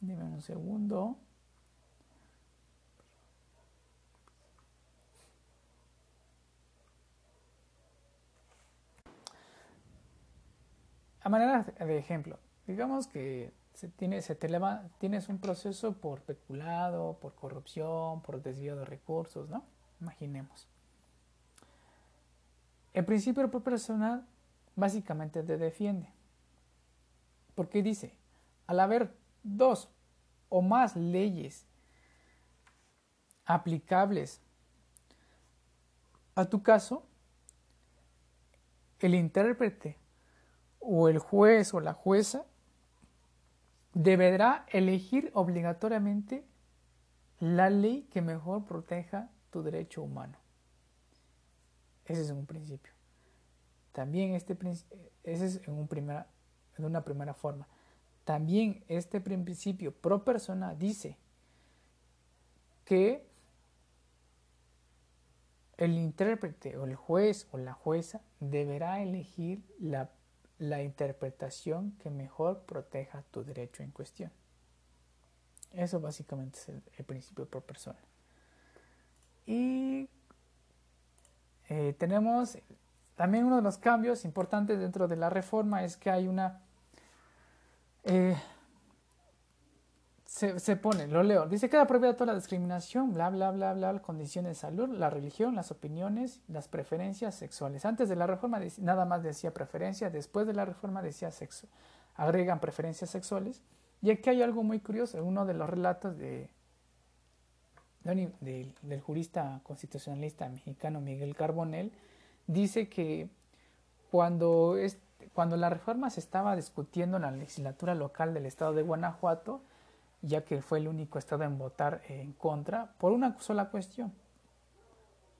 dime 0.00 0.22
un 0.24 0.42
segundo. 0.42 1.16
Manera 11.32 11.62
de 11.62 11.98
ejemplo, 11.98 12.38
digamos 12.66 13.06
que 13.06 13.52
se 13.72 13.88
te 13.88 14.60
tienes 14.98 15.28
un 15.28 15.38
proceso 15.38 15.94
por 15.94 16.20
peculado, 16.20 17.18
por 17.20 17.34
corrupción, 17.34 18.20
por 18.20 18.42
desvío 18.42 18.76
de 18.76 18.84
recursos, 18.84 19.48
¿no? 19.48 19.64
Imaginemos. 20.00 20.68
El 22.92 23.06
principio 23.06 23.50
personal 23.50 24.26
básicamente 24.76 25.42
te 25.42 25.56
defiende. 25.56 26.12
Porque 27.54 27.82
dice, 27.82 28.14
al 28.66 28.80
haber 28.80 29.14
dos 29.42 29.88
o 30.50 30.60
más 30.60 30.96
leyes 30.96 31.66
aplicables 33.46 34.42
a 36.34 36.44
tu 36.44 36.62
caso, 36.62 37.06
el 39.00 39.14
intérprete 39.14 40.01
o 40.82 41.08
el 41.08 41.18
juez 41.18 41.72
o 41.74 41.80
la 41.80 41.94
jueza 41.94 42.44
deberá 43.94 44.66
elegir 44.68 45.30
obligatoriamente 45.34 46.44
la 47.40 47.70
ley 47.70 48.08
que 48.10 48.22
mejor 48.22 48.64
proteja 48.64 49.30
tu 49.50 49.62
derecho 49.62 50.02
humano. 50.02 50.38
Ese 52.04 52.22
es 52.22 52.30
un 52.30 52.46
principio. 52.46 52.92
También 53.92 54.34
este 54.34 54.56
ese 55.24 55.46
es 55.46 55.60
en, 55.66 55.74
una 56.78 57.04
primera 57.04 57.34
forma. 57.34 57.68
También 58.24 58.84
este 58.88 59.20
principio 59.20 59.92
pro 59.92 60.24
persona 60.24 60.74
dice 60.74 61.18
que 62.84 63.28
el 65.76 65.98
intérprete 65.98 66.76
o 66.76 66.84
el 66.84 66.94
juez 66.94 67.48
o 67.50 67.58
la 67.58 67.72
jueza 67.72 68.22
deberá 68.40 69.02
elegir 69.02 69.64
la, 69.78 70.10
la 70.62 70.80
interpretación 70.80 71.90
que 71.98 72.08
mejor 72.08 72.60
proteja 72.60 73.24
tu 73.32 73.42
derecho 73.42 73.82
en 73.82 73.90
cuestión. 73.90 74.30
Eso 75.72 76.00
básicamente 76.00 76.58
es 76.60 76.68
el, 76.68 77.04
principio 77.04 77.46
pro 77.46 77.60
persona. 77.60 77.98
Y 79.44 80.08
eh, 81.68 81.96
tenemos 81.98 82.58
también 83.16 83.44
uno 83.44 83.56
de 83.56 83.62
los 83.62 83.76
cambios 83.76 84.24
importantes 84.24 84.78
dentro 84.78 85.08
de 85.08 85.16
la 85.16 85.30
reforma 85.30 85.82
es 85.82 85.96
que 85.96 86.10
hay 86.10 86.28
una... 86.28 86.60
Eh, 88.04 88.36
se, 90.32 90.76
pone, 90.76 91.08
lo 91.08 91.22
leo, 91.22 91.46
dice 91.46 91.68
queda 91.68 91.86
prohibida 91.86 92.16
toda 92.16 92.32
la 92.32 92.38
discriminación, 92.38 93.12
bla, 93.12 93.28
bla, 93.28 93.50
bla, 93.50 93.74
bla, 93.74 94.00
condiciones 94.00 94.52
de 94.52 94.54
salud, 94.54 94.88
la 94.88 95.10
religión, 95.10 95.54
las 95.54 95.70
opiniones, 95.70 96.40
las 96.48 96.68
preferencias 96.68 97.34
sexuales. 97.34 97.84
Antes 97.84 98.08
de 98.08 98.16
la 98.16 98.26
reforma 98.26 98.58
nada 98.78 99.04
más 99.04 99.22
decía 99.22 99.52
preferencia, 99.52 100.08
después 100.08 100.46
de 100.46 100.54
la 100.54 100.64
reforma 100.64 101.02
decía 101.02 101.30
sexo. 101.30 101.68
Agregan 102.14 102.60
preferencias 102.60 103.10
sexuales. 103.10 103.60
Y 104.00 104.10
aquí 104.10 104.30
hay 104.30 104.40
algo 104.40 104.62
muy 104.62 104.80
curioso, 104.80 105.22
uno 105.22 105.44
de 105.44 105.52
los 105.52 105.68
relatos 105.68 106.16
de, 106.16 106.48
del, 108.02 109.00
jurista 109.02 109.60
constitucionalista 109.64 110.48
mexicano 110.48 111.02
Miguel 111.02 111.36
Carbonell, 111.36 111.92
dice 112.46 112.88
que 112.88 113.28
cuando, 114.10 114.76
cuando 115.34 115.58
la 115.58 115.68
reforma 115.68 116.08
se 116.08 116.20
estaba 116.20 116.56
discutiendo 116.56 117.18
en 117.18 117.22
la 117.22 117.30
legislatura 117.32 117.94
local 117.94 118.32
del 118.32 118.46
estado 118.46 118.72
de 118.72 118.82
Guanajuato, 118.82 119.62
ya 120.22 120.44
que 120.44 120.62
fue 120.62 120.78
el 120.78 120.88
único 120.88 121.18
estado 121.18 121.44
en 121.44 121.58
votar 121.58 122.02
en 122.08 122.32
contra, 122.32 122.92
por 122.98 123.12
una 123.12 123.38
sola 123.40 123.70
cuestión, 123.70 124.12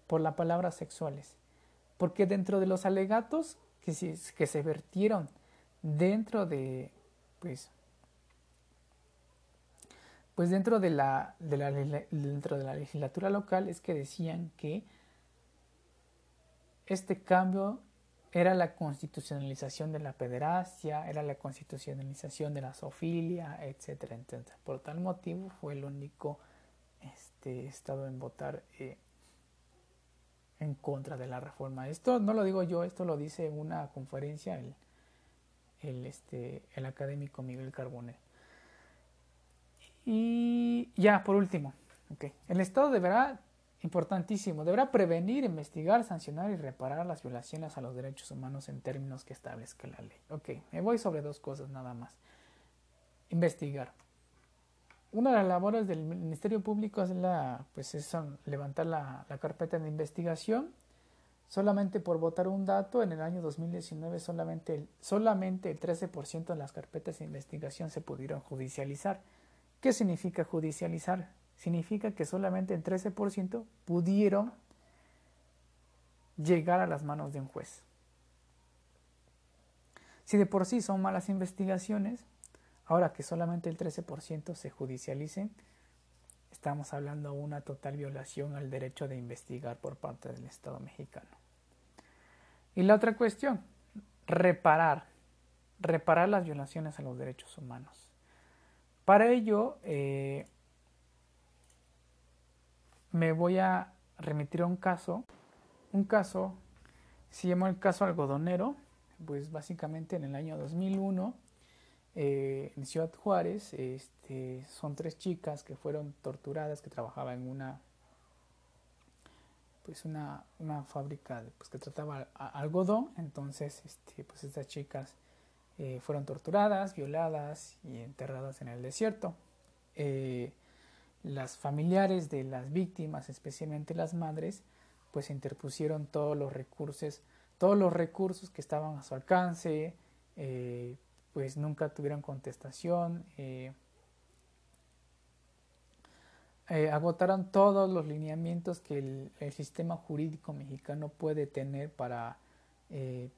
por 0.07 0.21
la 0.21 0.37
palabra 0.37 0.71
sexuales. 0.73 1.37
Porque 1.97 2.27
dentro 2.27 2.61
de 2.61 2.67
los 2.67 2.85
alegatos 2.85 3.57
que 3.81 3.95
se, 3.95 4.17
que 4.37 4.47
se 4.47 4.63
vertieron 4.63 5.29
dentro 5.83 6.47
de, 6.47 6.91
pues, 7.41 7.71
pues 10.35 10.51
dentro 10.51 10.81
de 10.81 10.91
la, 10.91 11.37
dentro 11.39 12.59
de 12.59 12.65
la 12.65 12.75
legislatura 12.75 13.31
local 13.31 13.69
es 13.69 13.81
que 13.81 13.95
decían 13.95 14.51
que 14.57 14.85
este 16.87 17.23
cambio 17.23 17.81
era 18.33 18.55
la 18.55 18.75
constitucionalización 18.75 19.93
de 19.93 19.99
la 19.99 20.15
pederastia, 20.15 21.09
era 21.09 21.23
la 21.23 21.35
constitucionalización 21.35 22.55
de 22.55 22.63
la 22.63 22.73
zoofilia, 22.73 23.59
etcétera, 23.65 24.17
etcétera. 24.17 24.57
Por 24.65 24.81
tal 24.81 25.01
motivo 25.01 25.51
fue 25.61 25.75
el 25.75 25.85
único 25.85 26.39
este, 27.03 27.67
estado 27.67 28.07
en 28.07 28.19
votar 28.19 28.63
eh, 28.79 28.97
en 30.61 30.75
contra 30.75 31.17
de 31.17 31.27
la 31.27 31.41
reforma. 31.41 31.89
Esto 31.89 32.21
no 32.21 32.33
lo 32.33 32.45
digo 32.45 32.63
yo, 32.63 32.85
esto 32.85 33.05
lo 33.05 33.17
dice 33.17 33.47
en 33.47 33.59
una 33.59 33.89
conferencia 33.89 34.59
el, 34.59 34.75
el, 35.81 36.07
este, 36.07 36.63
el 36.75 36.87
académico 36.87 37.43
Miguel 37.43 37.71
Carbonell. 37.71 38.17
Y 40.05 40.91
ya, 40.97 41.23
por 41.23 41.37
último, 41.37 41.75
okay. 42.11 42.33
el 42.49 42.61
Estado 42.61 42.91
deberá, 42.91 43.41
importantísimo, 43.83 44.65
deberá 44.65 44.91
prevenir, 44.91 45.45
investigar, 45.45 46.05
sancionar 46.05 46.51
y 46.51 46.57
reparar 46.57 47.05
las 47.05 47.23
violaciones 47.23 47.77
a 47.77 47.81
los 47.81 47.95
derechos 47.95 48.31
humanos 48.31 48.69
en 48.69 48.81
términos 48.81 49.25
que 49.25 49.33
establezca 49.33 49.89
la 49.89 49.99
ley. 49.99 50.19
Ok, 50.31 50.51
me 50.71 50.81
voy 50.81 50.99
sobre 50.99 51.21
dos 51.21 51.41
cosas 51.41 51.69
nada 51.69 51.93
más. 51.95 52.17
Investigar. 53.31 53.93
una 55.11 55.31
de 55.31 55.37
las 55.37 55.47
labores 55.47 55.87
del 55.87 56.01
Ministerio 56.03 56.61
Público 56.61 57.03
es 57.03 57.11
la, 57.11 57.67
pues 57.75 57.97
levantar 58.47 58.87
la, 58.87 59.27
carpeta 59.41 59.79
de 59.79 59.89
investigación. 59.89 60.73
Solamente 61.49 62.01
por 62.01 62.19
votar 62.19 62.49
un 62.49 62.65
dato, 62.65 63.03
en 63.03 63.13
el 63.13 63.21
año 63.21 63.43
2019 63.43 64.21
solamente 64.21 64.75
el, 64.75 64.89
solamente 65.01 65.71
el 65.71 65.79
13% 65.79 66.47
de 66.47 66.57
las 66.57 66.73
carpetas 66.73 67.19
de 67.19 67.27
investigación 67.27 67.91
se 67.91 68.01
pudieron 68.01 68.41
judicializar. 68.41 69.21
¿Qué 69.81 69.93
significa 69.93 70.45
judicializar? 70.45 71.29
Significa 71.63 72.11
que 72.11 72.25
solamente 72.25 72.75
el 72.75 72.83
13% 72.83 73.65
pudieron 73.85 74.53
llegar 76.37 76.81
a 76.81 76.89
las 76.89 77.05
manos 77.05 77.33
de 77.33 77.41
un 77.41 77.47
juez. 77.47 77.85
Si 80.25 80.37
de 80.37 80.45
por 80.45 80.67
sí 80.67 80.83
son 80.83 81.01
malas 81.01 81.29
investigaciones, 81.29 82.25
ahora 82.85 83.13
que 83.13 83.23
solamente 83.23 83.71
el 83.71 83.79
13% 83.79 84.57
se 84.57 84.71
judicialicen, 84.71 85.53
estamos 86.51 86.93
hablando 86.95 87.31
de 87.31 87.39
una 87.39 87.61
total 87.61 87.97
violación 87.97 88.57
al 88.57 88.69
derecho 88.69 89.07
de 89.07 89.17
investigar 89.17 89.77
por 89.77 89.95
parte 89.95 90.33
del 90.33 90.45
Estado 90.47 90.81
mexicano. 90.81 91.31
Y 92.75 92.83
la 92.83 92.97
otra 92.97 93.17
cuestión, 93.17 93.61
reparar, 94.27 95.05
reparar 95.79 96.29
las 96.29 96.45
violaciones 96.45 96.99
a 96.99 97.03
los 97.03 97.17
derechos 97.17 97.57
humanos. 97.57 98.11
Para 99.05 99.31
ello, 99.31 99.79
eh, 99.85 100.49
me 103.13 103.33
voy 103.33 103.59
a 103.59 103.93
remitir 104.19 104.63
a 104.63 104.67
un 104.67 104.77
caso, 104.77 105.25
un 105.93 106.05
caso, 106.05 106.55
se 107.31 107.49
llama 107.49 107.69
el 107.69 107.79
caso 107.79 108.05
algodonero, 108.05 108.77
pues 109.25 109.51
básicamente 109.51 110.17
en 110.17 110.25
el 110.25 110.35
año 110.35 110.59
2001 110.59 111.35
eh, 112.15 112.73
en 112.77 112.85
Ciudad 112.85 113.11
Juárez 113.15 113.73
este, 113.75 114.65
son 114.69 114.95
tres 114.97 115.17
chicas 115.17 115.63
que 115.63 115.77
fueron 115.77 116.15
torturadas 116.21 116.83
que 116.83 116.91
trabajaban 116.91 117.43
en 117.43 117.49
una 117.49 117.81
pues 119.85 120.05
una, 120.05 120.45
una 120.61 120.85
fábrica 120.85 121.43
pues, 121.59 121.69
que 121.69 121.79
trataba 121.79 122.29
algodón. 122.35 123.11
Entonces 123.17 123.83
este, 123.85 124.25
pues 124.25 124.45
estas 124.45 124.67
chicas 124.69 125.15
eh, 125.79 126.01
fueron 126.01 126.25
torturadas 126.25 126.95
violadas 126.95 127.79
y 127.83 127.99
enterradas 127.99 128.61
en 128.61 128.69
el 128.69 128.83
desierto. 128.83 129.35
Eh, 129.95 130.53
las 131.23 131.57
familiares 131.57 132.31
de 132.31 132.45
las 132.45 132.73
víctimas 132.73 133.29
especialmente 133.29 133.95
las 133.95 134.15
madres 134.15 134.63
pues 135.13 135.31
interpusieron 135.31 136.07
todos 136.07 136.37
los 136.37 136.53
recursos 136.53 137.23
todos 137.63 137.79
los 137.79 137.93
recursos 137.93 138.51
que 138.51 138.61
estaban 138.61 138.99
a 138.99 139.05
su 139.05 139.15
alcance, 139.15 139.95
eh, 140.35 140.97
pues 141.33 141.57
nunca 141.57 141.91
tuvieron 141.91 142.21
contestación, 142.21 143.25
eh, 143.39 143.73
eh, 146.69 146.91
agotaron 146.91 147.53
todos 147.53 147.89
los 147.89 148.05
lineamientos 148.05 148.81
que 148.81 148.99
el, 148.99 149.53
sistema 149.53 149.95
jurídico 149.97 150.53
mexicano 150.53 151.09
puede 151.09 151.47
tener 151.47 151.89
para 151.89 152.37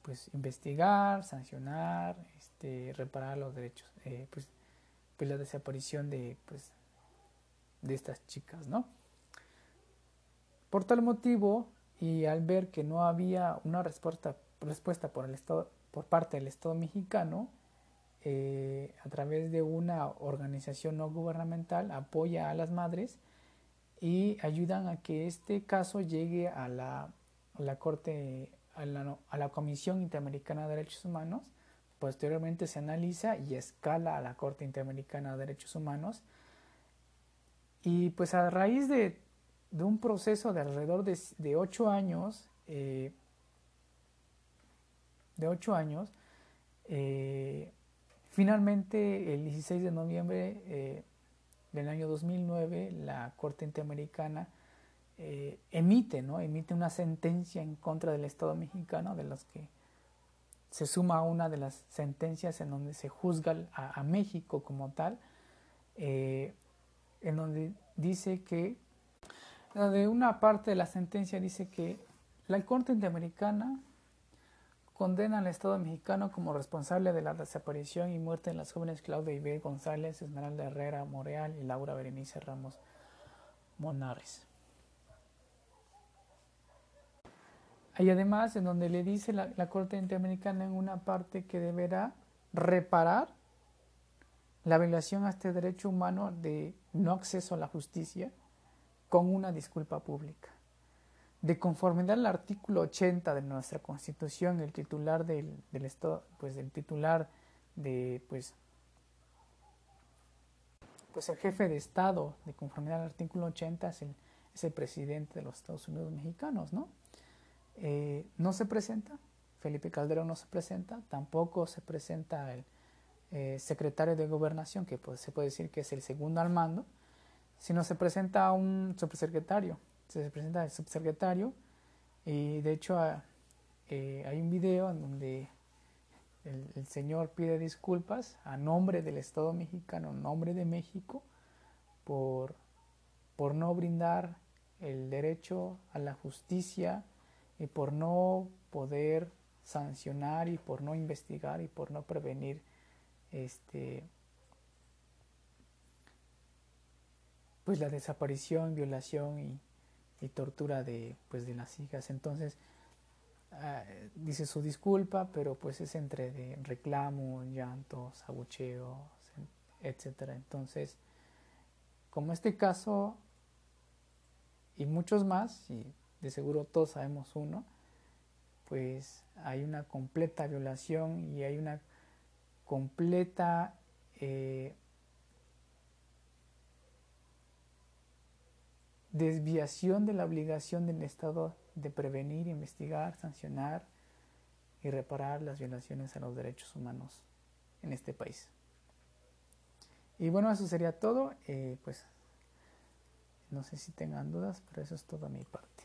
pues 0.01 0.31
investigar, 0.33 1.23
sancionar, 1.23 2.17
este, 2.35 2.93
reparar 2.97 3.37
los 3.37 3.53
derechos, 3.53 3.87
pues, 4.31 4.47
pues, 5.17 5.29
la 5.29 5.37
desaparición 5.37 6.09
de, 6.09 6.35
pues, 6.47 6.71
de 7.85 7.95
estas 7.95 8.25
chicas, 8.27 8.67
¿no? 8.67 8.87
Por 10.69 10.83
tal 10.83 11.01
motivo, 11.01 11.67
y 11.99 12.25
al 12.25 12.41
ver 12.43 12.69
que 12.69 12.83
no 12.83 13.05
había 13.05 13.59
una 13.63 13.83
respuesta, 13.83 14.35
respuesta 14.61 15.09
por, 15.09 15.25
el 15.25 15.33
estado, 15.33 15.71
por 15.91 16.05
parte 16.05 16.37
del 16.37 16.47
Estado 16.47 16.75
mexicano, 16.75 17.49
eh, 18.27 18.93
a 19.03 19.09
través 19.09 19.51
de 19.51 19.61
una 19.61 20.07
organización 20.07 20.97
no 20.97 21.09
gubernamental 21.11 21.91
apoya 21.91 22.49
a 22.49 22.55
las 22.55 22.71
madres 22.71 23.19
y 24.01 24.37
ayudan 24.41 24.87
a 24.87 24.97
que 24.97 25.27
este 25.27 25.63
caso 25.63 26.01
llegue 26.01 26.47
a 26.49 26.67
la, 26.67 27.13
la 27.59 27.77
Corte, 27.77 28.51
a 28.73 28.85
la, 28.85 29.17
a 29.29 29.37
la 29.37 29.49
Comisión 29.49 30.01
Interamericana 30.01 30.63
de 30.63 30.75
Derechos 30.75 31.05
Humanos. 31.05 31.43
Posteriormente 31.99 32.67
se 32.67 32.79
analiza 32.79 33.37
y 33.37 33.55
escala 33.55 34.17
a 34.17 34.21
la 34.21 34.35
Corte 34.35 34.65
Interamericana 34.65 35.33
de 35.33 35.37
Derechos 35.37 35.75
Humanos. 35.75 36.23
Y 37.85 38.09
pues 38.09 38.33
a 38.33 38.49
raíz 38.49 38.89
de 38.89 39.25
de 39.75 39.83
un 39.83 39.97
proceso 39.97 40.53
de 40.53 40.61
alrededor 40.61 41.03
de, 41.03 41.55
ocho 41.57 41.89
años, 41.89 42.49
eh, 42.67 43.13
de 45.35 45.47
ocho 45.49 45.75
años, 45.75 46.13
eh, 46.85 47.73
finalmente 48.31 49.33
el 49.33 49.43
16 49.43 49.83
de 49.83 49.91
noviembre 49.91 50.61
eh, 50.65 51.03
del 51.73 51.89
año 51.89 52.07
2009 52.07 52.91
la 53.03 53.33
Corte 53.35 53.65
Interamericana 53.65 54.47
emite, 55.71 56.21
¿no? 56.21 56.41
emite 56.41 56.73
una 56.73 56.89
sentencia 56.89 57.61
en 57.61 57.75
contra 57.75 58.11
del 58.11 58.25
Estado 58.25 58.53
mexicano, 58.53 59.15
de 59.15 59.23
las 59.23 59.45
que 59.45 59.65
se 60.71 60.85
suma 60.85 61.19
a 61.19 61.21
una 61.21 61.47
de 61.47 61.55
las 61.55 61.85
sentencias 61.89 62.59
en 62.59 62.69
donde 62.69 62.93
se 62.93 63.07
juzga 63.07 63.55
a 63.71 64.03
México 64.03 64.61
como 64.61 64.91
tal, 64.91 65.17
en 67.25 67.35
donde 67.35 67.73
dice 67.95 68.43
que 68.43 68.77
de 69.73 70.07
una 70.07 70.39
parte 70.39 70.71
de 70.71 70.75
la 70.75 70.85
sentencia 70.85 71.39
dice 71.39 71.69
que 71.69 71.99
la 72.47 72.61
Corte 72.61 72.93
Interamericana 72.93 73.81
condena 74.93 75.39
al 75.39 75.47
Estado 75.47 75.77
mexicano 75.77 76.31
como 76.31 76.53
responsable 76.53 77.11
de 77.11 77.21
la 77.21 77.33
desaparición 77.33 78.13
y 78.13 78.19
muerte 78.19 78.51
de 78.51 78.55
las 78.55 78.71
jóvenes 78.71 79.01
Claudia 79.01 79.33
Ibel 79.33 79.59
González, 79.59 80.21
Esmeralda 80.21 80.65
Herrera 80.65 81.03
Moreal 81.03 81.55
y 81.57 81.63
Laura 81.63 81.93
Berenice 81.93 82.39
Ramos 82.39 82.79
Monares. 83.77 84.47
Hay 87.95 88.09
además 88.09 88.55
en 88.55 88.65
donde 88.65 88.89
le 88.89 89.03
dice 89.03 89.33
la, 89.33 89.49
la 89.57 89.67
Corte 89.67 89.97
Interamericana 89.97 90.63
en 90.63 90.71
una 90.71 90.97
parte 90.97 91.45
que 91.45 91.59
deberá 91.59 92.13
reparar 92.53 93.34
la 94.65 94.79
violación 94.79 95.25
a 95.25 95.29
este 95.29 95.53
derecho 95.53 95.89
humano 95.89 96.31
de 96.31 96.75
no 96.91 97.13
acceso 97.13 97.55
a 97.55 97.57
la 97.57 97.67
justicia 97.67 98.31
con 99.09 99.33
una 99.33 99.51
disculpa 99.51 99.99
pública. 99.99 100.49
De 101.41 101.59
conformidad 101.59 102.17
al 102.17 102.25
artículo 102.25 102.81
80 102.81 103.35
de 103.35 103.41
nuestra 103.43 103.77
Constitución, 103.79 104.59
el 104.61 104.73
titular 104.73 105.25
del, 105.25 105.61
Estado, 105.71 106.23
pues 106.39 106.57
el 106.57 106.71
titular 106.71 107.29
de, 107.75 108.23
pues, 108.27 108.55
pues 111.13 111.29
el 111.29 111.37
jefe 111.37 111.69
de 111.69 111.77
Estado, 111.77 112.35
de 112.45 112.53
conformidad 112.53 113.01
al 113.01 113.09
artículo 113.09 113.45
80, 113.45 113.89
es 113.89 114.01
el, 114.01 114.15
es 114.55 114.63
el 114.63 114.71
presidente 114.71 115.35
de 115.35 115.41
los 115.43 115.57
Estados 115.57 115.87
Unidos 115.87 116.11
mexicanos, 116.11 116.73
¿no? 116.73 116.87
Eh, 117.75 118.25
no 118.39 118.51
se 118.53 118.65
presenta, 118.65 119.19
Felipe 119.59 119.91
Calderón 119.91 120.27
no 120.27 120.35
se 120.35 120.47
presenta, 120.47 121.01
tampoco 121.09 121.67
se 121.67 121.81
presenta 121.81 122.51
el 122.53 122.65
eh, 123.37 123.59
secretario 123.59 124.15
de 124.15 124.27
Gobernación, 124.27 124.85
que 124.85 124.97
pues, 124.97 125.19
se 125.19 125.29
puede 125.29 125.49
decir 125.49 125.69
que 125.69 125.81
es 125.81 125.91
el 125.91 126.01
segundo 126.01 126.39
al 126.39 126.49
mando, 126.49 126.85
si 127.59 127.73
no 127.73 127.83
se 127.83 127.93
presenta 127.93 128.49
un 128.53 128.95
subsecretario, 128.97 129.77
se 130.07 130.29
presenta 130.29 130.63
el 130.63 130.71
subsecretario 130.71 131.51
y 132.25 132.61
de 132.61 132.71
hecho 132.71 132.97
ah, 132.97 133.25
eh, 133.89 134.23
hay 134.25 134.39
un 134.39 134.49
video 134.49 134.89
en 134.89 135.01
donde 135.01 135.49
el, 136.45 136.85
señor 136.87 137.27
pide 137.31 137.59
disculpas 137.59 138.37
a 138.45 138.55
nombre 138.55 139.01
del 139.01 139.17
Estado 139.17 139.51
mexicano, 139.51 140.13
nombre 140.13 140.53
de 140.53 140.63
México, 140.63 141.21
por, 142.05 142.55
por 143.35 143.53
no 143.53 143.75
brindar 143.75 144.37
el 144.79 145.09
derecho 145.09 145.77
a 145.91 145.99
la 145.99 146.13
justicia 146.13 147.03
y 147.59 147.67
por 147.67 147.91
no 147.91 148.47
poder 148.69 149.29
sancionar 149.65 150.47
y 150.47 150.57
por 150.57 150.81
no 150.81 150.95
investigar 150.95 151.59
y 151.59 151.67
por 151.67 151.91
no 151.91 152.03
prevenir 152.03 152.61
este 153.43 154.03
pues 157.65 157.79
la 157.79 157.89
desaparición, 157.89 158.75
violación 158.75 159.59
y, 160.21 160.29
tortura 160.29 160.83
de, 160.83 161.17
pues, 161.29 161.45
de 161.45 161.53
las 161.53 161.79
hijas. 161.79 162.09
Entonces, 162.09 162.57
ah, 163.51 163.83
dice 164.15 164.47
su 164.47 164.63
disculpa, 164.63 165.29
pero 165.31 165.53
pues 165.53 165.81
es 165.81 165.93
entre 165.93 166.57
reclamo, 166.63 167.43
llantos, 167.43 168.23
abucheos, 168.27 168.97
etcétera. 169.81 170.35
Entonces, 170.35 170.97
como 172.09 172.33
este 172.33 172.57
caso 172.57 173.17
y 174.77 174.85
muchos 174.85 175.25
más, 175.25 175.69
y 175.69 175.93
de 176.21 176.31
seguro 176.31 176.63
todos 176.63 176.91
sabemos 176.91 177.35
uno, 177.35 177.65
pues 178.67 179.23
hay 179.43 179.63
una 179.63 179.83
completa 179.83 180.47
violación 180.47 181.35
y 181.35 181.43
hay 181.43 181.57
una 181.59 181.81
completa 182.65 183.75
eh, 184.15 184.75
desviación 189.11 190.05
de 190.05 190.13
la 190.13 190.25
obligación 190.25 190.85
del 190.85 191.01
Estado 191.01 191.55
de 191.75 191.89
prevenir, 191.89 192.47
investigar, 192.47 193.15
sancionar 193.15 193.85
y 194.83 194.91
reparar 194.91 195.41
las 195.41 195.59
violaciones 195.59 196.15
a 196.17 196.19
los 196.19 196.35
derechos 196.35 196.75
humanos 196.75 197.23
en 197.81 197.93
este 197.93 198.13
país. 198.13 198.49
Y 200.19 200.29
bueno, 200.29 200.51
eso 200.51 200.67
sería 200.67 200.99
todo. 200.99 201.33
Eh, 201.47 201.77
pues 201.83 202.05
no 203.51 203.63
sé 203.63 203.77
si 203.77 203.93
tengan 203.93 204.31
dudas, 204.33 204.61
pero 204.69 204.81
eso 204.81 204.95
es 204.95 205.05
todo 205.05 205.29
mi 205.29 205.43
parte. 205.45 205.84